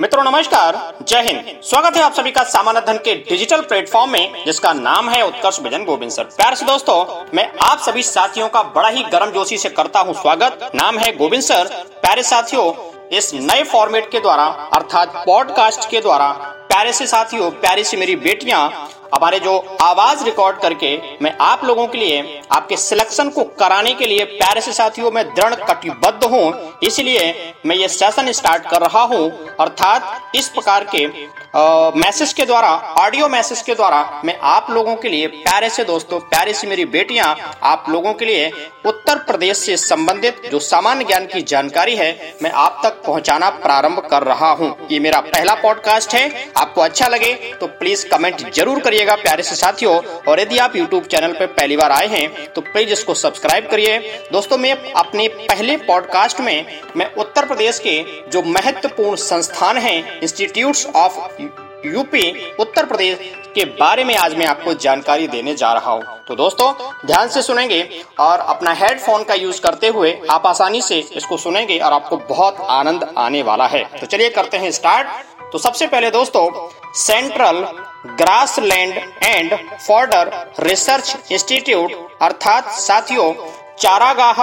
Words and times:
मित्रों, 0.00 0.22
नमस्कार। 0.24 0.76
जय 1.08 1.22
हिंद। 1.22 1.60
स्वागत 1.62 1.96
है 1.96 2.02
आप 2.02 2.12
सभी 2.12 2.30
का 2.30 2.42
सामान्य 2.42 2.80
धन 2.80 2.98
के 2.98 3.14
डिजिटल 3.14 3.60
प्लेटफॉर्म 3.60 4.10
में, 4.10 4.44
जिसका 4.44 4.72
नाम 4.72 5.08
है 5.08 5.20
उत्कर्ष 5.26 5.58
भजन 5.60 5.84
गोविंद 5.84 6.12
सर। 6.12 6.24
प्यार 6.24 6.54
से 6.54 6.66
दोस्तों, 6.66 7.26
मैं 7.34 7.46
आप 7.62 7.78
सभी 7.78 8.02
साथियों 8.02 8.48
का 8.48 8.62
बड़ा 8.62 8.88
ही 8.88 9.02
गर्म 9.02 9.30
जोशी 9.30 9.58
से 9.58 9.68
करता 9.68 10.00
हूँ 10.00 10.14
स्वागत। 10.14 10.70
नाम 10.74 10.98
है 10.98 11.12
गोविंद 11.16 11.42
सर। 11.42 11.68
प्यारे 12.02 12.22
साथियों, 12.22 12.72
इस 13.08 13.30
नए 13.34 13.62
फॉर्मेट 13.62 14.10
के 14.10 14.20
द्वारा, 14.20 14.44
अर्थात 14.74 15.22
पॉडकास्ट 15.26 15.88
के 15.90 16.00
द्वारा, 16.00 16.28
प्यारे 16.68 16.92
से 16.92 17.06
साथियों, 17.06 17.50
प्यारे 17.50 17.84
से 17.84 17.96
मेरी 17.96 18.16
बेटियाँ 18.16 18.68
हमारे 19.14 19.38
जो 19.40 19.56
आवाज़ 19.82 20.24
रिकॉर्ड 20.24 20.58
करके 20.58 20.96
मैं 21.22 21.34
आप 21.40 21.64
लोगों 21.64 21.86
के 21.86 21.98
लिए, 21.98 22.40
आपके 22.52 22.76
सिलेक्शन 22.78 23.28
को 23.28 23.44
कराने 23.60 23.94
के 23.94 24.06
लिए 24.06 24.24
प्यारे 24.26 24.60
से 24.60 24.72
साथियों, 24.72 25.10
में 25.10 25.24
दृढ़ 25.26 25.54
कटिबद्ध 25.62 26.24
हूँ। 26.24 26.78
इसलिए 26.82 27.52
मैं 27.66 27.76
ये 27.76 27.88
सेशन 27.90 28.30
स्टार्ट 28.32 28.70
कर 28.70 28.80
रहा 28.80 29.02
हूँ। 29.04 29.28
अर्थात 29.60 30.36
इस 30.36 30.48
प्रकार 30.48 30.86
के 30.94 31.06
मैसेज 31.98 32.32
के 32.32 32.44
द्वारा 32.46 32.68
ऑडियो 32.98 33.28
मैसेज 33.28 33.60
के 33.62 33.74
द्वारा 33.74 34.20
मैं 34.24 34.36
आप 34.46 34.66
लोगों 34.70 34.94
के 34.96 35.08
लिए 35.08 35.26
प्यारे 35.28 35.68
से 35.70 35.84
दोस्तों, 35.84 36.18
प्यारे 36.20 36.52
से 36.52 36.66
मेरी 36.66 36.84
बेटियाँ, 36.86 37.34
आप 37.62 37.86
लोगों 37.88 38.12
के 38.14 38.24
लिए 38.24 38.50
उत्तर 38.86 39.18
प्रदेश 39.20 39.56
से 39.56 39.76
संबंधित 39.76 40.42
जो 40.50 40.58
सामान्य 40.60 41.04
ज्ञान 41.04 41.26
की 41.26 41.42
जानकारी 41.44 41.96
है, 41.96 42.36
मैं 42.42 42.50
आप 42.52 42.80
तक 42.84 43.02
पहुंचाना 43.06 43.48
प्रारंभ 43.56 43.98
कर 44.10 44.22
रहा 44.22 44.50
हूँ। 44.52 44.74
ये 44.90 44.98
मेरा 45.00 45.20
पहला 45.22 45.54
पॉडकास्ट 45.54 46.14
है। 46.14 46.52
आपको 46.56 46.80
अच्छा 46.80 47.08
लगे 47.08 47.32
तो 47.60 47.66
प्लीज़ 47.68 48.06
कमेंट 48.08 48.50
ज़रूर 48.52 48.80
करिएगा 49.00 49.22
प्यारे 49.22 49.42
से 49.42 49.54
साथियों, 49.56 49.96
और 50.28 50.40
यदि 50.40 50.58
आप 50.58 50.76
यूट्यूब 50.76 51.04
चैनल 51.04 51.32
पर 51.34 51.46
पहली 51.48 51.76
बार 51.76 51.92
आए 51.92 52.06
हैं 52.08 52.52
तो 52.52 52.60
प्लीज़ 52.62 52.92
इसको 52.92 53.14
सब्सक्राइब 53.14 53.68
करिए। 53.70 53.98
दोस्तों, 54.32 54.58
मैं 54.58 54.74
अपने 54.94 55.28
पहले 55.30 55.76
पॉडकास्ट 55.86 56.40
में, 56.40 56.80
मैं 56.96 57.12
उत्तर 57.16 57.46
प्रदेश 57.46 57.78
के 57.78 58.02
जो 58.30 58.42
महत्वपूर्ण 58.48 59.16
संस्थान 59.18 59.78
है 59.78 59.98
institute 60.18 60.96
of 60.96 61.18
UP 61.86 62.54
Uttar 62.60 62.86
Pradesh 62.86 63.18
के 63.54 63.64
बारे 63.74 64.04
में 64.04 64.14
आज 64.16 64.34
मैं 64.38 64.46
आपको 64.46 64.74
जानकारी 64.76 65.28
देने 65.28 65.54
जा 65.54 65.72
रहा 65.72 65.90
हूँ। 65.90 66.02
तो 66.28 66.34
दोस्तों, 66.36 66.72
ध्यान 67.06 67.28
से 67.28 67.42
सुनेंगे, 67.42 67.82
और 68.20 68.38
अपना 68.38 68.72
हेडफोन 68.74 69.24
का 69.24 69.34
यूज़ 69.36 69.60
करते 69.60 69.88
हुए 69.88 70.12
आप 70.30 70.46
आसानी 70.46 70.82
से 70.82 70.98
इसको 71.12 71.36
सुनेंगे, 71.38 71.78
और 71.78 71.92
आपको 71.92 72.16
बहुत 72.28 72.60
आनंद 72.70 73.14
आने 73.18 73.42
वाला 73.42 73.66
है। 73.66 73.84
तो 73.92 74.06
चलिए 74.06 74.28
करते 74.30 74.56
हैं 74.56 74.70
स्टार्ट 74.72 75.28
तो 75.52 75.58
सबसे 75.58 75.86
पहले 75.86 76.10
दोस्तों 76.10 76.48
central 76.96 77.64
grassland 78.06 78.94
and 79.22 79.54
fodder 79.86 80.52
research 80.60 81.16
institute 81.32 81.92
अर्थात 82.22 82.68
साथियों, 82.70 83.32
चारागाह 83.78 84.42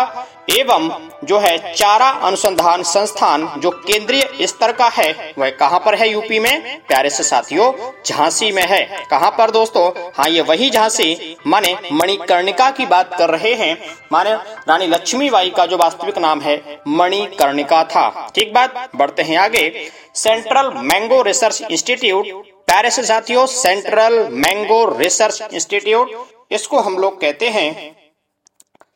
एवं 0.50 1.10
जो 1.24 1.40
है 1.40 1.74
चारा 1.74 2.10
अनुसंधान 2.10 2.84
संस्थान 2.84 3.46
जो 3.58 3.70
केंद्रीय 3.70 4.48
स्तर 4.48 4.72
का 4.72 4.88
है, 4.88 5.34
वह 5.40 5.50
कहाँ 5.50 5.80
पर 5.80 5.96
है 5.96 6.10
यूपी 6.10 6.40
में? 6.40 6.82
प्यारे 6.88 7.10
से 7.10 7.24
साथियों, 7.24 7.72
झांसी 8.06 8.52
में 8.52 8.66
है। 8.68 9.06
कहाँ 9.10 9.32
पर 9.32 9.52
दोस्तों? 9.52 9.90
हाँ 10.18 10.30
ये 10.30 10.42
वही 10.42 10.70
झांसी। 10.70 11.36
माने 11.48 11.76
मणिकर्णिका 11.92 12.70
की 12.72 12.86
बात 12.86 13.16
कर 13.18 13.30
रहे 13.30 13.54
हैं। 13.54 13.78
माने 14.12 14.34
रानी 14.68 14.88
लक्ष्मीबाई 14.88 15.50
का 15.50 15.66
जो 15.66 15.78
वास्तविक 15.78 16.18
नाम 16.18 16.42
है, 16.42 16.82
मणिकर्णिका 16.88 17.84
था। 17.84 18.32
ठीक 18.36 18.54
बात? 18.54 18.90
बढ़ते 18.96 19.24
हैं 19.24 19.38
आगे। 19.38 19.92
सेंट्रल 20.16 20.72
मैंगो 20.76 21.22
रिसर्च 21.22 21.62
इंस्टीट्यूट 21.72 22.26
प्यारे 22.68 22.90
से 22.92 23.04
साथियों 23.04 23.46
सेंट्रल 23.48 24.14
मैंगो 24.36 24.84
रिसर्च 24.98 25.54
इंस्टीट्यूट 25.54 26.10
इसको 26.52 26.80
हम 26.80 26.98
लोग 26.98 27.20
कहते 27.22 27.50
हैं 27.50 27.70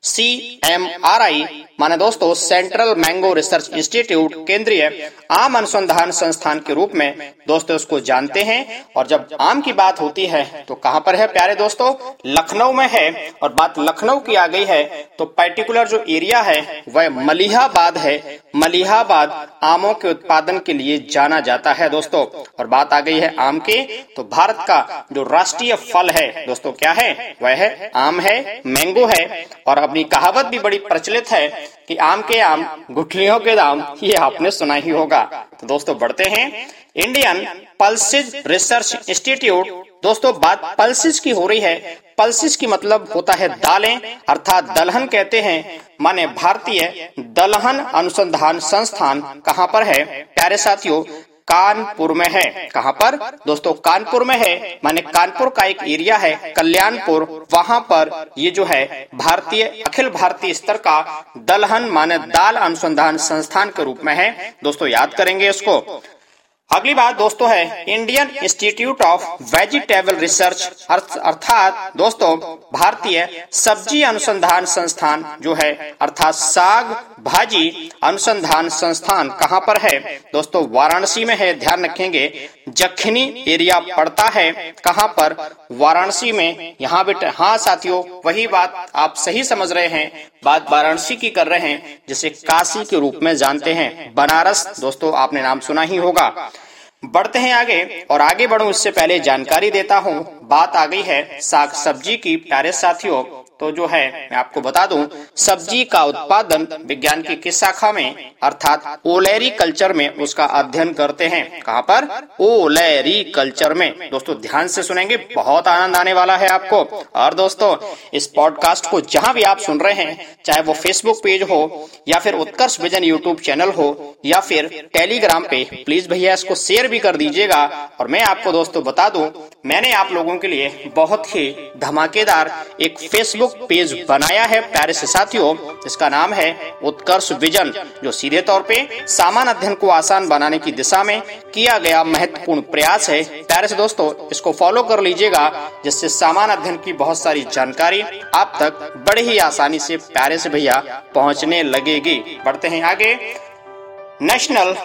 सी 0.04 0.28
एम 0.66 0.88
आर 1.06 1.22
आई 1.22 1.44
माने 1.82 1.96
दोस्तों 1.98 2.34
सेंट्रल 2.34 2.94
मैंगो 2.98 3.32
रिसर्च 3.34 3.70
इंस्टीट्यूट 3.74 4.34
केंद्रीय 4.48 5.12
आम 5.32 5.56
अनुसंधान 5.58 6.12
संस्थान 6.14 6.60
के 6.60 6.74
रूप 6.74 6.92
में 6.96 7.34
दोस्तों 7.48 7.76
इसको 7.76 8.00
जानते 8.02 8.42
हैं। 8.44 8.60
और 8.98 9.08
जब 9.08 9.28
आम 9.42 9.62
की 9.62 9.74
बात 9.74 10.02
होती 10.02 10.26
है 10.26 10.44
तो 10.68 10.76
कहाँ 10.76 11.00
पर 11.00 11.16
है 11.16 11.28
प्यारे 11.28 11.56
दोस्तों? 11.56 11.94
लखनऊ 12.28 12.74
में 12.74 12.88
है। 12.90 13.32
और 13.44 13.54
बात 13.54 13.80
लखनऊ 13.80 14.20
की 14.20 14.36
आ 14.36 14.46
गई 14.48 14.66
है 14.66 14.84
तो 15.20 15.26
पर्टिकुलर 15.28 15.88
जो 15.88 16.04
एरिया 16.10 16.42
है, 16.42 16.84
वह 16.90 17.10
मलिहाबाद 17.22 17.98
है। 17.98 18.40
मलिहाबाद 18.56 19.50
आमों 19.64 19.94
के 19.94 20.10
उत्पादन 20.10 20.60
के 20.60 20.74
लिए 20.74 20.98
जाना 21.12 21.40
जाता 21.42 21.74
है 21.74 21.90
दोस्तों। 21.90 22.24
और 22.60 22.68
बात 22.68 22.94
आ 22.94 23.00
गई 23.02 23.20
है 23.20 23.34
आम 23.40 23.60
के 23.62 23.82
तो 24.16 24.24
भारत 24.32 24.64
का 24.68 25.06
जो 25.14 25.24
राष्ट्रीय 25.26 25.76
फल 25.84 26.10
है, 26.12 26.46
दोस्तों 26.46 26.72
क्या 26.74 26.92
है? 26.94 27.36
वह 27.42 27.56
है 27.56 27.92
आम 27.98 28.20
है 28.20 28.62
मैंगो 28.68 29.06
है। 29.08 29.46
और 29.68 29.78
अपनी 29.80 30.04
कहावत 30.06 30.46
भी 30.46 30.60
बड़ी 30.60 30.78
प्रचलित 30.82 31.32
है 31.32 31.70
कि 31.88 31.96
आम 31.96 32.22
के 32.22 32.40
आम, 32.40 32.66
गुठलियों 32.92 33.40
के 33.40 33.56
दाम, 33.56 33.84
ये 34.04 34.14
आपने 34.14 34.52
सुना 34.52 34.74
ही 34.74 34.90
होगा। 34.90 35.24
तो 35.60 35.68
दोस्तों, 35.68 35.98
बढ़ते 35.98 36.24
हैं। 36.24 36.68
इंडियन 36.96 37.46
पल्सिस 37.80 38.34
रिसर्च 38.48 39.10
इंस्टीट्यूट 39.10 39.70
दोस्तों, 40.04 40.34
बात 40.34 40.76
पल्सिस 40.78 41.20
की 41.20 41.30
हो 41.30 41.48
रही 41.48 41.60
है। 41.60 41.98
पल्सिस 42.18 42.56
की 42.56 42.68
मतलब 42.68 43.10
होता 43.16 43.34
है 43.34 43.48
दालें, 43.50 44.18
अर्थात 44.30 44.72
दलहन 44.72 45.06
कहते 45.06 45.42
हैं। 45.42 45.82
माने 46.02 46.26
भारतीय 46.28 47.12
दलहन 47.20 47.80
अनुसंधान 47.80 48.60
संस्थान 48.60 49.22
कहाँ 49.22 49.68
पर 49.68 49.84
है? 49.84 50.04
प्यारे 50.36 50.58
साथियों 50.58 51.04
कानपुर 51.48 52.12
में 52.14 52.28
है। 52.30 52.70
कहाँ 52.70 52.92
पर? 52.94 53.16
दोस्तों, 53.48 53.74
कानपुर 53.74 54.24
में 54.24 54.36
है। 54.38 54.80
माने 54.84 55.02
कानपुर 55.02 55.50
का 55.50 55.64
एक 55.64 55.78
एरिया 55.84 56.18
है, 56.18 56.54
कल्याणपुर। 56.54 57.24
वहाँ 57.54 57.80
पर 57.82 58.32
ये 58.38 58.52
जो 58.52 58.66
है, 58.66 59.08
भारतीय, 59.16 59.64
अखिल 59.88 60.10
भारतीय 60.10 60.54
स्तर 60.54 60.78
का 60.78 61.26
दलहन 61.38 61.90
माने 61.90 62.18
दाल 62.18 62.56
अनुसंधान 62.56 63.18
संस्थान 63.18 63.70
के 63.70 63.84
रूप 63.84 64.00
में 64.04 64.14
है। 64.16 64.56
दोस्तों, 64.64 64.88
याद 64.88 65.14
करेंगे 65.14 65.50
इसको। 65.50 66.02
अगली 66.72 66.94
बात 66.94 67.18
दोस्तों 67.18 67.50
है 67.50 67.84
Indian 67.86 68.30
institute 68.44 69.02
of 69.02 69.24
vegetable 69.46 70.16
research 70.16 70.86
अर्थात 70.90 71.98
दोस्तों 71.98 72.36
भारतीय 72.74 73.48
सब्ज़ी 73.54 74.02
अनुसंधान 74.02 74.66
संस्थान 74.66 75.26
जो 75.42 75.54
है, 75.54 75.72
अर्थात 76.02 76.36
साग 76.36 76.94
भाजी 77.24 77.90
अनुसंधान 78.04 78.70
संस्थान 78.70 79.30
कहाँ 79.40 79.60
पर 79.60 79.78
है? 79.80 80.00
दोस्तों 80.34 80.66
वाराणसी 80.72 81.26
में 81.26 81.36
है, 81.36 81.54
ध्यान 81.60 81.86
रखेंगे। 81.86 82.32
जखनी 82.70 83.44
एरिया 83.48 83.80
पड़ता 83.90 84.30
है 84.30 84.52
कहाँ 84.86 85.08
पर? 85.20 85.36
वाराणसी 85.74 86.32
में। 86.32 86.76
यहाँ 86.82 87.04
बेटे 87.06 87.28
हाँ 87.36 87.58
साथियों, 87.58 88.04
वही 88.26 88.48
बात 88.48 88.92
आप 88.96 89.16
सही 89.18 89.44
समझ 89.44 89.72
रहे 89.72 89.88
हैं। 89.90 90.30
बात 90.46 90.72
वाराणसी 90.72 91.16
की 91.16 91.30
कर 91.30 91.48
रहे 91.48 91.60
हैं, 91.62 92.00
जिसे 92.10 92.30
काशी 92.30 92.84
के 92.86 93.00
रूप 93.00 93.20
में 93.24 93.36
जानते 93.36 93.74
हैं। 93.74 94.14
बनारस, 94.16 94.68
दोस्तों 94.80 95.14
आपने 95.16 95.42
नाम 95.42 95.60
सुना 95.60 95.82
ही 95.82 95.98
होगा। 95.98 96.52
बढ़ते 97.04 97.40
हैं 97.40 97.54
आगे, 97.54 98.06
और 98.12 98.22
आगे 98.22 98.48
बढ़ूं 98.48 98.70
उससे 98.70 98.92
पहले 98.92 99.20
जानकारी 99.20 99.70
देता 99.72 99.98
हूँ। 99.98 100.20
बात 100.44 100.76
आ 100.76 100.86
गई 100.86 101.02
है 101.02 101.40
साग 101.42 101.72
सब्ज़ी 101.76 102.18
की। 102.18 102.36
प्यारे 102.40 102.72
साथियों 102.72 103.24
तो 103.62 103.72
जो 103.72 103.88
है, 103.88 104.30
मैं 104.32 104.38
आपको 104.38 104.62
बता 104.62 104.86
दूँ, 104.86 105.08
सब्ज़ी 105.36 105.84
का 105.86 106.04
उत्पादन 106.04 106.68
विज्ञान 106.86 107.22
की 107.22 107.36
किस 107.36 107.60
शाखा 107.60 107.92
में, 107.92 108.32
अर्थात 108.44 109.02
ओलेरी 109.06 109.50
कल्चर 109.50 109.94
में 109.94 110.10
उसका 110.10 110.46
अध्ययन 110.46 110.94
करते 110.94 111.26
हैं। 111.26 111.62
कहाँ 111.62 111.82
पर? 111.82 112.28
ओलेरी 112.40 113.24
कल्चर 113.24 113.74
में। 113.74 114.10
दोस्तों, 114.12 114.36
ध्यान 114.36 114.68
से 114.68 114.84
सुनेंगे, 114.84 115.18
बहुत 115.36 115.68
आनंद 115.68 115.96
आने 115.96 116.14
वाला 116.14 116.38
है 116.38 116.48
आपको। 116.48 117.06
और 117.16 117.34
दोस्तों, 117.34 117.76
इस 118.14 118.28
पॉडकास्ट 118.28 118.90
को 118.90 119.02
जहाँ 119.02 119.34
भी 119.34 119.44
आप 119.44 119.58
सुन 119.58 119.80
रहे 119.80 119.94
हैं, 119.94 120.36
चाहे 120.46 120.62
वो 120.62 120.74
फेसबुक 120.74 121.24
पेज 121.24 121.42
हो, 121.42 121.90
या 122.08 122.20
फिर 122.20 122.34
उत्कर्ष 122.34 122.80
विजन 122.82 123.04
यूट्यूब 123.04 123.40
चैनल 123.40 123.70
हो, 123.70 124.18
या 124.26 124.40
फिर 124.40 124.90
टेलीग्राम 124.94 125.44
पे 125.44 125.64
प्लीज़ 125.86 126.10
भैया 126.10 126.34
इसको 126.34 126.56
शेयर 126.56 126.88
भी 126.88 127.00
कर 127.00 127.16
दीजिएगा। 127.16 127.90
और 128.00 128.08
मैं 128.08 128.22
आपको 128.22 128.52
दोस्तों 128.52 128.84
बता 128.84 129.10
दूँ 129.10 129.51
मैंने 129.66 129.92
आप 129.94 130.12
लोगों 130.12 130.36
के 130.38 130.48
लिए 130.48 130.92
बहुत 130.96 131.28
ही 131.28 131.50
धमाकेदार 131.78 132.50
एक 132.82 132.98
फेसबुक 133.02 133.56
पेज 133.70 133.94
बनाया 134.10 134.44
है, 134.44 134.62
प्यारे 134.62 134.94
से 134.94 135.08
साथियों। 135.08 135.56
इसका 135.86 136.10
नाम 136.10 136.34
है 136.34 136.74
उत्कर्ष 136.84 137.32
विजन, 137.32 137.72
जो 138.04 138.12
सीधे 138.12 138.42
तौर 138.42 138.62
पे 138.62 139.06
सामान्य 139.08 139.52
अध्ययन 139.52 139.76
को 139.76 139.90
आसान 139.90 140.28
बनाने 140.28 140.60
की 140.60 140.72
दिशा 140.72 141.04
में 141.04 141.22
किया 141.54 141.78
गया 141.78 142.04
महत्वपूर्ण 142.04 142.62
प्रयास 142.62 143.10
है। 143.10 143.22
प्यारे 143.24 143.68
से 143.68 143.76
दोस्तों, 143.76 144.12
इसको 144.32 144.52
फॉलो 144.54 144.84
कर 144.84 145.00
लीजिएगा, 145.00 145.70
जिससे 145.84 146.10
सामान्य 146.10 146.54
अध्ययन 146.54 146.78
की 146.78 146.94
बहुत 146.94 147.20
सारी 147.20 147.46
जानकारी 147.52 148.02
आप 148.36 148.58
तक 148.60 148.94
बड़े 149.08 149.22
ही 149.22 149.38
आसानी 149.38 149.80
से 149.80 149.98
प्यारे 149.98 150.38
से 150.38 150.50
भैया 150.50 150.82
पहुँचने 151.16 151.64
लगेगी। 151.64 152.20
बढ़ते 152.46 152.68
हैं 152.68 152.82
आगे। 152.84 153.14
National 154.22 154.76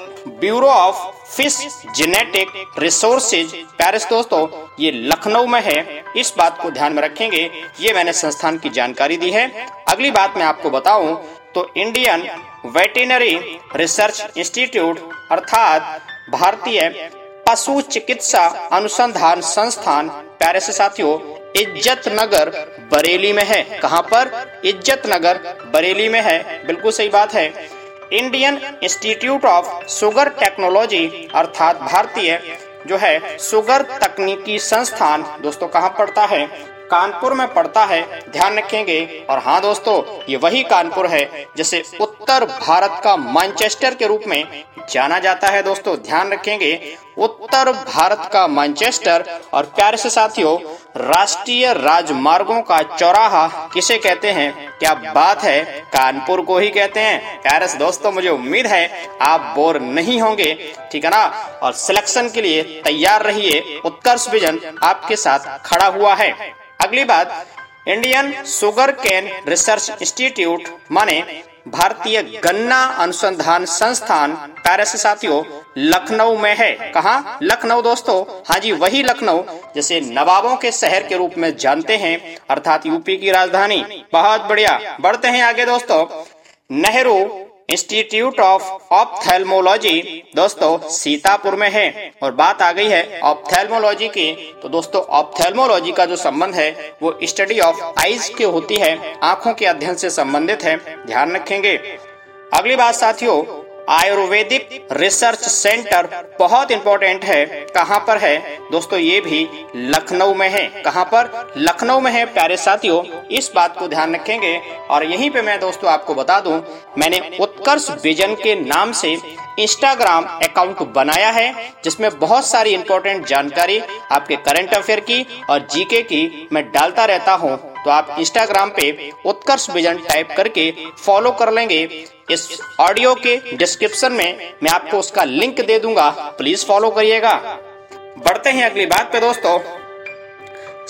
bureau 0.41 0.67
of 0.67 0.97
fish 1.31 1.57
genetic 1.97 2.49
resources 2.79 3.53
Paris 3.79 4.05
दोस्तों, 4.09 4.47
ये 4.81 4.91
लखनऊ 4.93 5.47
में 5.47 5.61
है। 5.63 6.05
इस 6.17 6.33
बात 6.39 6.61
को 6.63 6.71
ध्यान 6.71 6.93
में 6.93 7.03
रखेंगे। 7.03 7.43
ये 7.81 7.93
मैंने 7.95 8.13
संस्थान 8.15 8.59
की 8.59 8.71
जानकारी 8.71 9.17
दी 9.17 9.31
है। 9.31 9.47
अगली 9.89 10.11
बात 10.11 10.37
मैं 10.37 10.45
आपको 10.45 10.71
बताऊँ 10.71 11.15
तो 11.55 11.69
इंडियन 11.77 12.27
वेटेनरी 12.69 13.35
रिसर्च 13.77 14.39
इंस्टीट्यूट 14.39 15.01
अर्थात 15.33 16.01
भारतीय 16.31 17.11
पशु 17.47 17.81
चिकित्सा 17.83 18.47
अनुसंधान 18.73 19.41
संस्थान 19.43 20.09
प्यारे 20.39 20.61
से 20.61 20.73
साथियों 20.73 21.19
इज़्ज़त 21.57 22.09
नगर 22.11 22.51
बरेली 22.93 23.33
में 23.33 23.45
है। 23.45 23.63
कहाँ 23.81 24.03
पर? 24.05 24.31
इज़्ज़त 24.65 25.03
नगर 25.07 25.39
बरेली 25.73 26.09
में 26.09 26.21
है। 26.23 26.67
बिल्कुल 26.67 26.93
सही 26.93 27.09
बात 27.11 27.35
है। 27.35 27.49
Indian 28.13 28.79
institute 28.83 29.45
of 29.45 29.87
sugar 29.87 30.29
technology 30.29 31.29
अर्थात 31.35 31.77
भारतीय, 31.77 32.41
जो 32.87 32.97
है, 32.97 33.39
सुगर 33.39 33.83
तकनीकी 33.83 34.59
संस्थान, 34.59 35.25
दोस्तों, 35.43 35.69
कहाँ 35.69 35.89
पड़ता 35.89 36.25
है? 36.25 36.76
कानपुर 36.91 37.35
में 37.35 37.47
पड़ता 37.55 37.85
है, 37.85 38.21
ध्यान 38.31 38.57
रखेंगे। 38.59 39.27
और 39.31 39.39
हाँ 39.39 39.61
दोस्तों, 39.61 40.03
ये 40.29 40.37
वही 40.37 40.63
कानपुर 40.63 41.07
है, 41.07 41.47
जिसे 41.57 41.83
उत्तर 42.01 42.45
भारत 42.45 43.01
का 43.05 43.17
मैनचेस्टर 43.17 43.95
के 43.95 44.07
रूप 44.07 44.23
में 44.27 44.65
जाना 44.91 45.19
जाता 45.19 45.49
है 45.49 45.63
दोस्तों। 45.63 45.97
ध्यान 45.97 46.33
रखेंगे, 46.33 46.97
उत्तर 47.19 47.73
भारत 47.73 48.31
का 48.33 48.47
मैनचेस्टर। 48.47 49.25
और 49.53 49.65
प्यारे 49.67 49.97
से 49.97 50.11
साथियों, 50.11 50.59
राष्ट्रीय 50.97 51.73
राजमार्गों 51.73 52.61
का 52.63 52.81
चौराहा 52.83 53.47
किसे 53.75 53.97
कहते 53.99 54.31
हैं? 54.31 54.79
क्या 54.79 54.95
बात 54.95 55.43
है? 55.43 55.65
कानपुर 55.93 56.41
को 56.41 56.59
ही 56.59 56.69
कहते 56.69 57.01
हैं। 57.01 57.41
प्यारे 57.43 57.69
से 57.69 57.79
दोस्तों, 57.79 58.13
मुझे 58.13 58.29
उम्मीद 58.29 58.67
है, 58.67 59.09
आप 59.23 59.53
बोर 59.57 59.81
नहीं 59.81 60.21
होंगे, 60.21 60.75
ठीक 60.93 61.05
है 61.05 61.11
ना? 61.11 61.25
और 61.63 61.73
सिलेक्शन 61.73 62.29
के 62.29 62.43
लिए 62.43 62.63
तैयार 62.85 63.23
रहिए। 63.23 63.81
उत्कर्ष 63.85 64.29
विजन 64.31 64.61
आपके 64.83 65.17
साथ 65.17 65.59
खड़ा 65.65 65.87
हुआ 65.87 66.15
है। 66.15 66.66
अगली 66.81 67.05
बात 67.05 67.47
Indian 67.89 68.45
sugar 68.45 68.91
cane 68.91 69.49
research 69.49 69.91
institute 70.03 70.63
माने 70.93 71.43
भारतीय 71.69 72.23
गन्ना 72.23 72.85
अनुसंधान 72.85 73.65
संस्थान 73.65 74.35
पैरिस 74.35 75.03
साथियों, 75.03 75.63
लखनऊ 75.79 76.39
में 76.39 76.57
है। 76.57 76.73
कहा? 76.73 77.39
लखनऊ, 77.43 77.83
दोस्तों। 77.83 78.43
हाँ 78.49 78.59
जी, 78.59 78.73
वही 78.73 79.03
लखनऊ, 79.03 79.43
जिसे 79.75 80.01
नवाबों 80.01 80.57
के 80.57 80.73
शहर 80.73 81.03
के 81.03 81.17
रूप 81.17 81.35
में 81.39 81.57
जानते 81.57 81.97
हैं, 81.97 82.37
अर्थात 82.51 82.87
यूपी 82.87 83.17
की 83.17 83.31
राजधानी। 83.31 84.05
बहुत 84.13 84.41
बढ़िया। 84.41 84.99
बढ़ते 85.01 85.29
हैं 85.29 85.43
आगे, 85.43 85.65
दोस्तों। 85.65 86.25
नेहरू 86.73 87.46
इंस्टीट्यूट 87.69 88.41
ऑफ़ 88.41 88.63
ऑप्थेल्मोलॉजी 88.95 90.23
दोस्तों, 90.37 90.79
सीतापुर 90.79 91.57
में 91.57 91.71
है 91.71 92.13
और 92.23 92.33
बात 92.33 92.63
आ 92.63 92.71
गई 92.73 92.89
है 92.89 93.21
ऑप्थेल्मोलॉजी 93.21 94.09
की। 94.09 94.33
तो 94.63 94.69
दोस्तों 94.69 95.03
ऑप्थेल्मोलॉजी 95.03 95.93
का 95.93 96.05
जो 96.05 96.17
संबंध 96.17 96.55
है, 96.55 96.97
वो 97.03 97.19
स्टडी 97.23 97.59
ऑफ़ 97.61 98.01
आईज 98.01 98.29
की 98.29 98.45
होती 98.45 98.77
है। 98.77 99.19
आँखों 99.23 99.55
के 99.55 99.67
अध्ययन 99.67 99.95
से 99.95 100.11
संबंधित 100.11 100.63
है। 100.63 100.77
ध्यान 101.07 101.35
रखेंगे। 101.37 101.77
अगली 102.55 102.77
बात 102.77 102.95
साथियों 102.95 103.43
आयुर्वेदिक 103.89 104.89
रिसर्च 104.93 105.39
सेंटर 105.41 106.09
बहुत 106.39 106.71
इंपॉर्टेंट 106.71 107.25
है। 107.25 107.45
कहाँ 107.75 107.99
पर 108.07 108.19
है? 108.19 108.37
दोस्तों, 108.73 108.99
ये 108.99 109.21
भी 109.21 109.49
लखनऊ 109.77 110.35
में 110.35 110.49
है। 110.49 110.83
कहाँ 110.83 111.05
पर? 111.05 111.55
लखनऊ 111.59 112.01
में 112.01 112.11
है 112.13 112.25
प्यारे 112.25 112.57
साथियों। 112.57 113.03
इस 113.31 113.51
बात 113.55 113.79
को 113.79 113.89
ध्यान 113.89 114.15
रखेंगे 114.15 114.57
और 114.91 115.05
यहीं 115.05 115.31
पे 115.31 115.43
मैं 115.43 115.59
दोस्तों 115.61 115.91
आपको 115.91 116.15
बता 116.15 116.41
दूँ, 116.41 116.61
मैंने 116.99 117.21
उत्कर्ष 117.41 117.91
विजन 118.05 118.35
के 118.35 118.55
नाम 118.61 118.93
से 118.93 119.17
इंस्टाग्राम 119.59 120.25
अकाउंट 120.25 120.83
बनाया 120.95 121.31
है, 121.31 121.53
जिसमें 121.85 122.11
बहुत 122.19 122.47
सारी 122.47 122.71
इंपॉर्टेंट 122.71 123.27
जानकारी 123.27 123.81
आपके 124.13 124.37
करंट 124.39 124.75
अफेयर 124.75 125.01
की 125.01 125.25
और 125.51 125.67
जीके 125.71 126.03
की 126.03 126.49
मैं 126.53 126.65
डालता 126.73 127.05
रहता 127.05 127.35
हूँ। 127.35 127.57
तो 127.87 127.91
आप 127.91 128.17
इंस्टाग्राम 128.19 128.71
पे 128.77 129.11
उत्कर्ष 129.27 129.69
विजन 129.71 129.99
टाइप 129.99 130.29
करके 130.37 130.71
फॉलो 130.97 131.31
कर 131.33 131.53
लेंगे। 131.53 131.83
इस 132.31 132.61
ऑडियो 132.81 133.15
के 133.17 133.37
डिस्क्रिप्शन 133.57 134.13
में 134.13 134.55
मैं 134.63 134.71
आपको 134.71 134.99
उसका 134.99 135.25
लिंक 135.25 135.61
दे 135.61 135.79
दूँगा। 135.79 136.09
प्लीज़ 136.39 136.65
फॉलो 136.67 136.91
करिएगा। 136.91 137.35
बढ़ते 138.19 138.51
हैं 138.51 138.65
अगली 138.71 138.87
बात 138.87 139.13
पे 139.13 139.21
दोस्तों। 139.21 139.59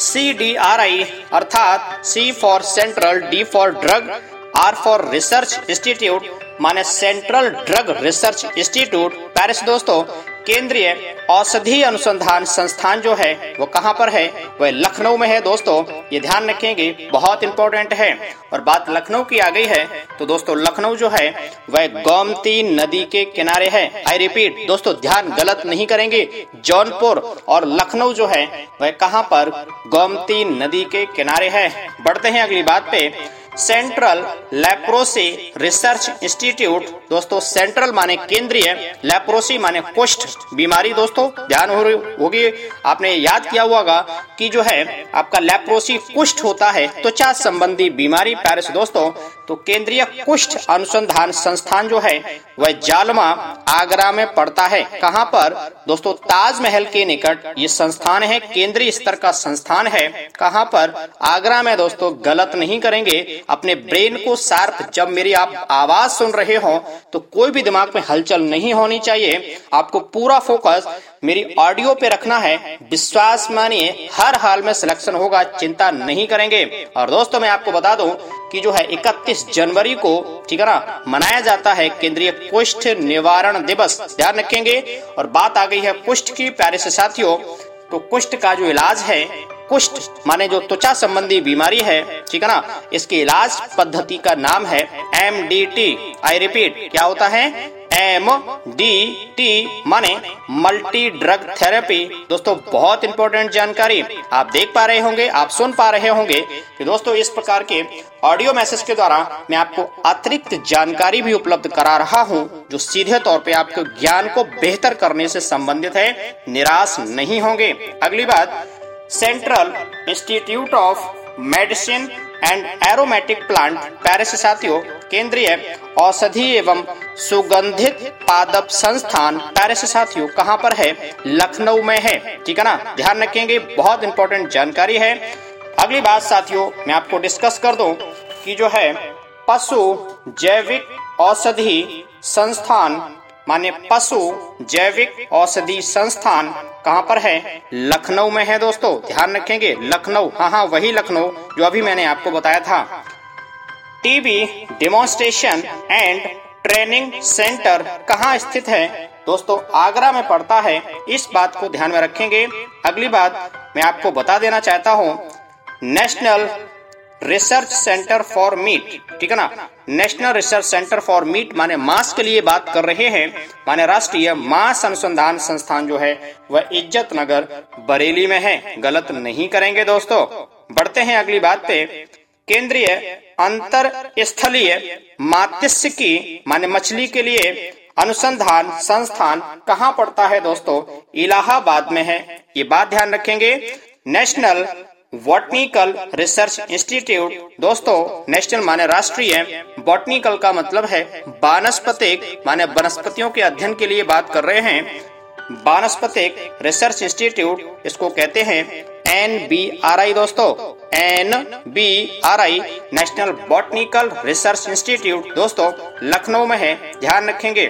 सी 0.05 0.33
डी 0.33 0.55
आर 0.63 0.81
आई 0.81 1.05
अर्थात 1.33 2.05
C 2.07 2.31
for 2.33 2.63
central 2.65 3.21
D 3.31 3.43
for 3.45 3.71
drug 3.75 4.11
R 4.57 4.75
for 4.75 5.09
research 5.11 5.71
institute 5.71 6.31
माने 6.61 6.85
सेंट्रल 6.87 7.49
ड्रग 7.67 7.97
रिसर्च 8.03 8.59
इंस्टीट्यूट 8.59 9.15
पेरिस 9.37 9.63
दोस्तों। 9.65 10.03
केंद्रीय 10.47 11.17
औषधि 11.31 11.81
अनुसंधान 11.83 12.45
संस्थान 12.45 13.01
जो 13.01 13.15
है, 13.15 13.55
वो 13.61 13.67
कहाँ 13.67 13.93
पर 13.93 14.09
है? 14.09 14.27
वह 14.61 14.71
लखनऊ 14.71 15.17
में 15.17 15.27
है 15.29 15.41
दोस्तों। 15.41 15.83
ये 16.13 16.21
ध्यान 16.21 16.49
रखेंगे 16.51 16.91
बहुत 17.13 17.43
इंपॉर्टेंट 17.45 17.95
है। 17.95 18.13
और 18.53 18.61
बात 18.61 18.91
लखनऊ 18.91 19.23
की 19.25 19.39
आ 19.39 19.49
गई 19.51 19.65
है 19.65 19.85
तो 20.19 20.27
दोस्तों 20.27 20.57
लखनऊ 20.57 20.97
जो 20.97 21.09
है, 21.09 21.29
वह 21.71 21.87
गोमती 21.87 22.63
नदी 22.65 23.05
के 23.05 23.25
किनारे 23.27 23.69
है। 23.69 24.05
आई 24.09 24.19
रिपीट 24.19 24.67
दोस्तों 24.67 24.95
ध्यान 24.95 25.31
गलत 25.31 25.63
नहीं 25.67 25.87
करेंगे। 25.87 26.47
जौनपुर 26.65 27.43
और 27.49 27.67
लखनऊ 27.67 28.13
जो 28.13 28.27
है, 28.27 28.67
वह 28.81 28.91
कहाँ 28.91 29.23
पर? 29.23 29.51
गोमती 29.89 30.45
नदी 30.45 30.85
के 30.85 31.05
किनारे 31.07 31.49
है। 31.49 31.89
बढ़ते 32.01 32.29
हैं 32.29 32.43
अगली 32.43 32.63
बात 32.63 32.91
पे। 32.93 33.13
सेंट्रल 33.59 34.19
लेप्रोसी 34.53 35.53
रिसर्च 35.57 36.11
इंस्टीट्यूट, 36.23 36.87
दोस्तों, 37.11 37.41
सेंट्रल 37.41 37.93
माने 37.93 38.17
केंद्रीय, 38.17 38.73
लेप्रोसी 39.05 39.59
माने 39.59 39.81
कुष्ठ, 39.81 40.27
बीमारी, 40.55 40.93
दोस्तों, 40.93 41.29
ध्यान 41.49 41.71
हो 41.71 41.83
रही 41.83 41.93
होगी। 41.93 42.71
आपने 42.87 43.15
याद 43.15 43.47
किया 43.47 43.63
होगा 43.63 44.01
कि 44.39 44.49
जो 44.49 44.63
है, 44.63 45.05
आपका 45.15 45.39
लेप्रोसी 45.39 45.97
कुष्ठ 46.15 46.45
होता 46.45 46.71
है, 46.71 46.87
त्वचा 47.03 47.33
संबंधी 47.33 47.91
बीमारी, 47.91 48.35
पैरिस, 48.35 48.71
दोस्तों 48.71 49.11
तो 49.49 49.55
केंद्रीय 49.55 50.05
कुष्ठ 50.05 50.57
अनुसंधान 50.71 51.33
संस्थान 51.33 51.89
जो 51.89 51.99
है, 52.01 52.41
वह 52.59 52.71
जालमा, 52.85 53.25
आगरा 53.69 54.13
में 54.13 54.35
पड़ता 54.35 54.63
है। 54.63 54.83
कहाँ 55.01 55.25
पर? 55.25 55.55
दोस्तों, 55.89 56.13
ताजमहल 56.13 56.85
के 56.85 57.05
निकट। 57.05 57.55
ये 57.59 57.69
संस्थान 57.69 58.23
है, 58.23 58.39
केंद्रीय 58.41 58.91
स्तर 58.91 59.15
का 59.15 59.31
संस्थान 59.31 59.87
है। 59.87 60.09
कहाँ 60.39 60.65
पर? 60.65 61.11
आगरा 61.23 61.63
में, 61.63 61.77
दोस्तों, 61.77 62.13
गलत 62.25 62.53
नहीं 62.55 62.81
करेंगे। 62.81 63.43
अपने 63.49 63.75
ब्रेन 63.75 64.17
को 64.17 64.37
शार्प 64.37 64.79
जब 64.95 65.09
मेरी 65.09 65.33
आप 65.33 65.67
आवाज़ 65.71 66.13
सुन 66.13 66.33
रहे 66.33 66.57
हो 66.57 66.79
तो 67.13 67.19
कोई 67.33 67.51
भी 67.51 67.63
दिमाग 67.63 67.93
में 67.95 68.03
हलचल 68.09 68.43
नहीं 68.43 68.73
होनी 68.75 68.99
चाहिए। 68.99 69.57
आपको 69.73 70.01
पूरा 70.01 70.39
फोकस 70.39 70.87
मेरी 71.25 71.45
ऑडियो 71.59 71.95
पे 71.95 72.09
रखना 72.09 72.39
है। 72.39 72.57
विश्वास 72.91 73.51
मानिए, 73.51 74.09
हर 74.13 74.35
हाल 74.37 74.63
में 74.63 74.73
सिलेक्शन 74.73 75.15
होगा, 75.15 75.43
चिंता 75.43 75.91
नहीं 75.91 76.27
करेंगे। 76.27 76.65
और 76.97 77.11
दोस्तों, 77.11 77.41
मैं 77.41 77.49
आपको 77.49 77.73
बता 77.73 77.95
दूँ 77.95 78.11
कि 78.53 78.61
जो 78.61 78.73
है 78.73 78.85
31 78.89 79.45
जनवरी 79.55 79.95
को, 79.95 80.45
ठीक 80.49 80.61
है 80.61 80.67
ना, 80.67 81.03
मनाया 81.09 81.41
जाता 81.41 81.73
है 81.73 81.89
केंद्रीय 81.91 82.31
कुष्ठ 82.31 82.87
निवारण 83.01 83.65
दिवस। 83.67 84.01
ध्यान 84.17 84.37
रखेंगे। 84.37 84.81
और 85.19 85.27
बात 85.29 85.59
आ 85.59 85.67
गई 85.67 85.81
है 85.81 85.93
कुष्ठ 85.93 86.35
की, 86.35 86.49
प्यारे 86.51 86.79
से 86.79 86.91
साथियों 86.91 87.37
तो 87.91 87.99
कुष्ठ 88.01 88.37
का 88.37 88.55
जो 88.55 88.65
इलाज 88.67 89.01
है 89.01 89.25
कुष्ठ, 89.69 90.11
माने 90.27 90.49
जो 90.49 90.61
त्वचा 90.61 90.93
संबंधी 90.95 91.41
बीमारी 91.43 91.81
है, 91.81 92.03
ठीक 92.23 92.43
है 92.43 92.49
ना? 92.49 92.83
इसके 92.93 93.21
इलाज 93.23 93.61
पद्धति 93.79 94.17
का 94.19 94.35
नाम 94.37 94.67
है 94.67 94.83
M 95.17 95.47
D 95.49 95.65
T 95.69 95.97
I 96.25 96.39
repeat 96.39 96.89
क्या 96.93 97.05
होता 97.05 97.29
है? 97.29 97.75
एम 97.95 98.31
डी 98.69 99.07
टी 99.37 99.83
माने 99.87 100.17
मल्टी 100.53 101.09
ड्रग 101.11 101.49
थेरेपी 101.61 102.05
दोस्तों, 102.31 102.57
बहुत 102.73 103.05
इंपॉर्टेंट 103.05 103.51
जानकारी 103.53 104.03
आप 104.33 104.51
देख 104.53 104.73
पा 104.75 104.85
रहे 104.87 104.99
होंगे, 105.01 105.29
आप 105.29 105.49
सुन 105.51 105.73
पा 105.73 105.89
रहे 105.91 106.09
होंगे 106.09 106.41
कि 106.79 106.85
दोस्तों, 106.85 107.15
इस 107.15 107.29
प्रकार 107.29 107.63
के 107.63 107.83
ऑडियो 108.25 108.53
मैसेज 108.53 108.83
के 108.83 108.95
द्वारा 108.95 109.19
मैं 109.51 109.59
आपको 109.59 109.83
अतिरिक्त 110.05 110.55
जानकारी 110.69 111.23
भी 111.23 111.33
उपलब्ध 111.33 111.69
करा 111.69 111.97
रहा 111.97 112.21
हूँ, 112.23 112.67
जो 112.71 112.79
सीधे 112.79 113.19
तौर 113.19 113.39
पे 113.39 113.53
आपके 113.55 113.83
ज्ञान 114.01 114.29
को 114.29 114.45
बेहतर 114.45 114.95
करने 114.95 115.29
से 115.29 115.41
संबंधित 115.43 115.97
है। 115.97 116.35
निराश 116.49 116.97
नहीं 117.01 117.41
होंगे। 117.41 117.71
अगली 118.03 118.25
बात 118.27 118.76
central 119.11 119.73
institute 120.09 120.75
of 120.75 121.41
medicine 121.41 122.09
and 122.45 122.67
aromatic 122.85 123.43
plant 123.47 123.79
Paris 124.03 124.35
साथियों, 124.41 124.79
केंद्रीय 125.11 125.79
औषधि 125.99 126.45
एवं 126.57 126.83
सुगंधित 127.19 128.03
पादप 128.23 128.69
संस्थान 128.69 129.39
पैरिस 129.39 129.85
साथियों, 129.93 130.27
कहाँ 130.29 130.57
पर 130.57 130.73
है? 130.73 131.17
लखनऊ 131.27 131.83
में 131.83 131.99
है, 132.01 132.17
ठीक 132.45 132.59
है 132.59 132.65
ना? 132.65 132.95
ध्यान 132.97 133.23
रखेंगे, 133.23 133.59
बहुत 133.59 134.05
इंपॉर्टेंट 134.05 134.49
जानकारी 134.49 134.99
है। 134.99 135.15
अगली 135.79 136.01
बात, 136.01 136.23
साथियों, 136.23 136.71
मैं 136.87 136.95
आपको 136.95 137.19
डिस्कस 137.19 137.59
कर 137.59 137.75
दूँ 137.75 137.93
कि 138.45 138.55
जो 138.55 138.69
है 138.69 138.93
पशु 139.49 139.97
जैविक 140.41 141.21
औषधि 141.21 142.05
संस्थान 142.23 142.97
माने 143.49 143.71
पशु 143.91 144.19
जैविक 144.63 145.33
औषधि 145.33 145.81
संस्थान 145.83 146.49
कहाँ 146.85 147.03
पर 147.03 147.19
है? 147.19 147.63
लखनऊ 147.73 148.31
में 148.31 148.45
है 148.45 148.59
दोस्तों। 148.59 148.95
ध्यान 149.07 149.37
रखेंगे, 149.37 149.75
लखनऊ। 149.83 150.31
हाँ 150.39 150.51
हाँ 150.51 150.65
वही 150.65 150.93
लखनऊ 150.93 151.31
जो 151.59 151.65
अभी 151.65 151.83
मैंने 151.83 152.05
आपको 152.05 152.31
बताया 152.31 152.61
था। 152.61 152.83
TB 154.03 154.45
demonstration 154.79 155.63
and 155.91 156.29
training 156.63 157.13
centre 157.23 157.83
कहाँ 158.09 158.37
स्थित 158.39 158.69
है? 158.69 158.87
दोस्तों, 159.27 159.59
आगरा 159.75 160.13
में 160.13 160.27
पड़ता 160.29 160.61
है। 160.61 160.83
इस 161.09 161.29
बात 161.35 161.57
को 161.57 161.69
ध्यान 161.69 161.93
में 161.93 162.01
रखेंगे। 162.01 162.47
अगली 162.87 163.09
बात 163.09 163.53
मैं 163.77 163.83
आपको 163.83 164.11
बता 164.11 164.39
देना 164.39 164.61
चाहता 164.61 164.91
हूँ। 164.91 165.19
National 165.83 166.49
research 167.23 167.69
centre 167.69 168.23
for 168.25 168.55
meat 168.57 169.19
ठीक 169.21 169.31
है 169.31 169.37
ना? 169.37 169.69
National 169.91 170.33
research 170.33 170.65
centre 170.65 171.01
for 171.01 171.25
meat 171.25 171.55
माने 171.57 171.77
मांस 171.79 172.13
के 172.13 172.23
लिए 172.23 172.41
बात 172.43 172.69
कर 172.75 172.85
रहे 172.85 173.09
हैं। 173.09 173.27
माने 173.69 173.87
राष्ट्रीय 173.87 174.33
मांस 174.35 174.85
अनुसंधान 174.85 175.39
संस्थान 175.39 175.87
जो 175.89 175.99
है, 175.99 176.13
वह 176.51 176.69
इज़्ज़त 176.73 177.09
नगर 177.15 177.47
बरेली 177.89 178.27
में 178.27 178.39
है। 178.41 178.81
गलत 178.81 179.11
नहीं 179.13 179.49
करेंगे 179.49 179.85
दोस्तों। 179.85 180.25
बढ़ते 180.71 181.01
हैं 181.01 181.17
अगली 181.17 181.41
बात 181.41 181.67
पे। 181.69 181.85
केंद्रीय 182.49 182.87
अंतर 183.41 183.91
स्थलीय 184.21 184.99
मात्स्य 185.23 185.89
की 185.91 186.43
माने 186.49 186.67
मछली 186.67 187.07
के 187.07 187.23
लिए 187.23 187.73
अनुसंधान 187.99 188.71
संस्थान 188.81 189.41
कहाँ 189.69 189.93
पड़ता 189.99 190.27
है 190.29 190.41
दोस्तों? 190.41 190.83
इलाहाबाद 191.15 191.93
में 191.93 192.03
है। 192.03 192.19
ये 192.57 192.65
बात 192.65 192.91
ध्यान 192.91 193.15
रखेंगे। 193.15 193.55
नेशनल 194.09 194.67
बॉटनिकल 195.17 195.95
रिसर्च 196.15 196.71
इंस्टीट्यूट 196.71 197.33
दोस्तों 197.61 198.25
नेशनल 198.29 198.61
माने 198.65 198.87
राष्ट्रीय 198.87 199.63
बॉटनिकल 199.79 200.37
का 200.37 200.53
मतलब 200.53 200.85
है 200.85 201.03
वानस्पतिक, 201.43 202.43
माने 202.47 202.65
वनस्पतियों 202.71 203.31
के 203.31 203.43
अध्ययन 203.43 203.75
के 203.75 203.87
लिए 203.87 204.03
बात 204.03 204.33
कर 204.35 204.45
रहे 204.45 204.61
हैं। 204.63 204.83
वानस्पतिक 205.65 206.59
रिसर्च 206.63 207.03
इंस्टीट्यूट 207.03 207.87
इसको 207.87 208.09
कहते 208.11 208.43
हैं 208.43 208.63
एन 209.09 209.39
बी 209.49 209.81
आर 209.85 210.01
आई 210.01 210.13
दोस्तों। 210.15 210.53
N 210.95 211.33
B 211.69 212.21
R 212.25 212.41
I 212.41 212.61
national 212.95 213.31
botanical 213.49 214.11
research 214.25 214.69
institute 214.69 215.35
दोस्तों, 215.35 215.71
लखनऊ 216.03 216.47
में 216.47 216.57
है, 216.59 216.75
ध्यान 217.01 217.29
रखेंगे। 217.29 217.67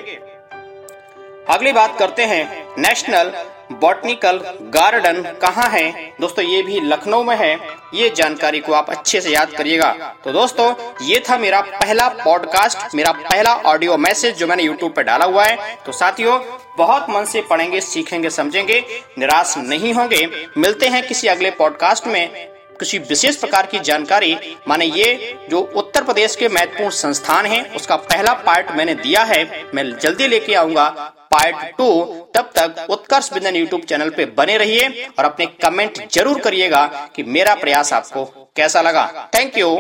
अगली 1.49 1.73
बात 1.73 1.99
करते 1.99 2.23
हैं 2.25 2.45
नेशनल 2.79 3.33
बॉटनिकल 3.73 4.37
गार्डन 4.63 5.23
कहाँ 5.23 5.69
है? 5.71 6.13
दोस्तों, 6.21 6.45
ये 6.45 6.63
भी 6.63 6.81
लखनऊ 6.81 7.23
में 7.23 7.37
है। 7.37 7.59
ये 7.95 8.11
जानकारी 8.11 8.61
को 8.61 8.73
आप 8.73 8.91
अच्छे 8.91 9.21
से 9.21 9.31
याद 9.31 9.51
करिएगा। 9.51 10.17
तो 10.25 10.33
दोस्तों, 10.33 10.75
ये 11.03 11.23
था 11.31 11.39
मेरा 11.39 11.61
पहला 11.61 12.09
पॉडकास्ट 12.09 12.95
मेरा 12.95 13.13
पहला 13.13 13.55
ऑडियो 13.55 13.97
मैसेज 13.97 14.37
जो 14.37 14.47
मैंने 14.47 14.63
यूट्यूब 14.63 14.93
पर 14.93 15.03
डाला 15.03 15.25
हुआ 15.25 15.45
है। 15.45 15.79
तो 15.87 15.93
साथियों, 15.93 16.41
बहुत 16.79 17.07
मन 17.11 17.25
से 17.25 17.43
पढ़ेंगे, 17.43 17.81
सीखेंगे, 17.81 18.31
समझेंगे। 18.31 18.85
निराश 19.19 19.55
नहीं 19.59 19.95
होंगे। 19.95 20.47
मिलते 20.59 20.87
हैं 20.87 21.07
किसी 21.07 21.29
अगले 21.29 21.51
पॉडकास्ट 21.51 22.07
में। 22.07 22.56
किसी 22.79 22.99
विशेष 23.01 23.37
प्रकार 23.37 23.67
की 23.67 23.79
जानकारी, 23.81 24.37
माने 24.69 24.85
ये 24.87 25.37
जो 25.51 25.61
उत्तर 25.77 26.05
प्रदेश 26.05 26.37
के 26.37 26.49
महत्वपूर्ण 26.49 26.91
संस्थान 26.93 27.47
हैं, 27.47 27.75
उसका 27.77 27.97
पहला 28.05 28.33
पार्ट 28.47 28.71
मैंने 28.73 28.95
दिया 28.97 29.23
है। 29.25 29.45
मैं 29.75 29.91
जल्दी 29.99 30.27
लेके 30.29 30.55
आऊँगा। 30.55 30.89
पार्ट 31.33 31.77
टू 31.79 31.89
तब 32.35 32.51
तक 32.57 32.87
उत्कर्ष 32.91 33.33
बिंदन 33.33 33.57
यूट्यूब 33.57 33.83
चैनल 33.83 34.11
पे 34.11 34.25
बने 34.37 34.57
रहिए 34.59 35.07
और 35.19 35.25
अपने 35.25 35.47
कमेंट 35.63 35.99
ज़रूर 36.13 36.41
करिएगा 36.41 36.87
कि 37.17 37.23
मेरा 37.25 37.55
प्रयास 37.57 37.93
आपको 37.93 38.25
कैसा 38.57 38.83
लगा। 38.83 39.07
थैंक 39.35 39.59
यू 39.59 39.79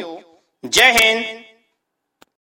जय 0.64 0.92
हिंद। 0.92 1.45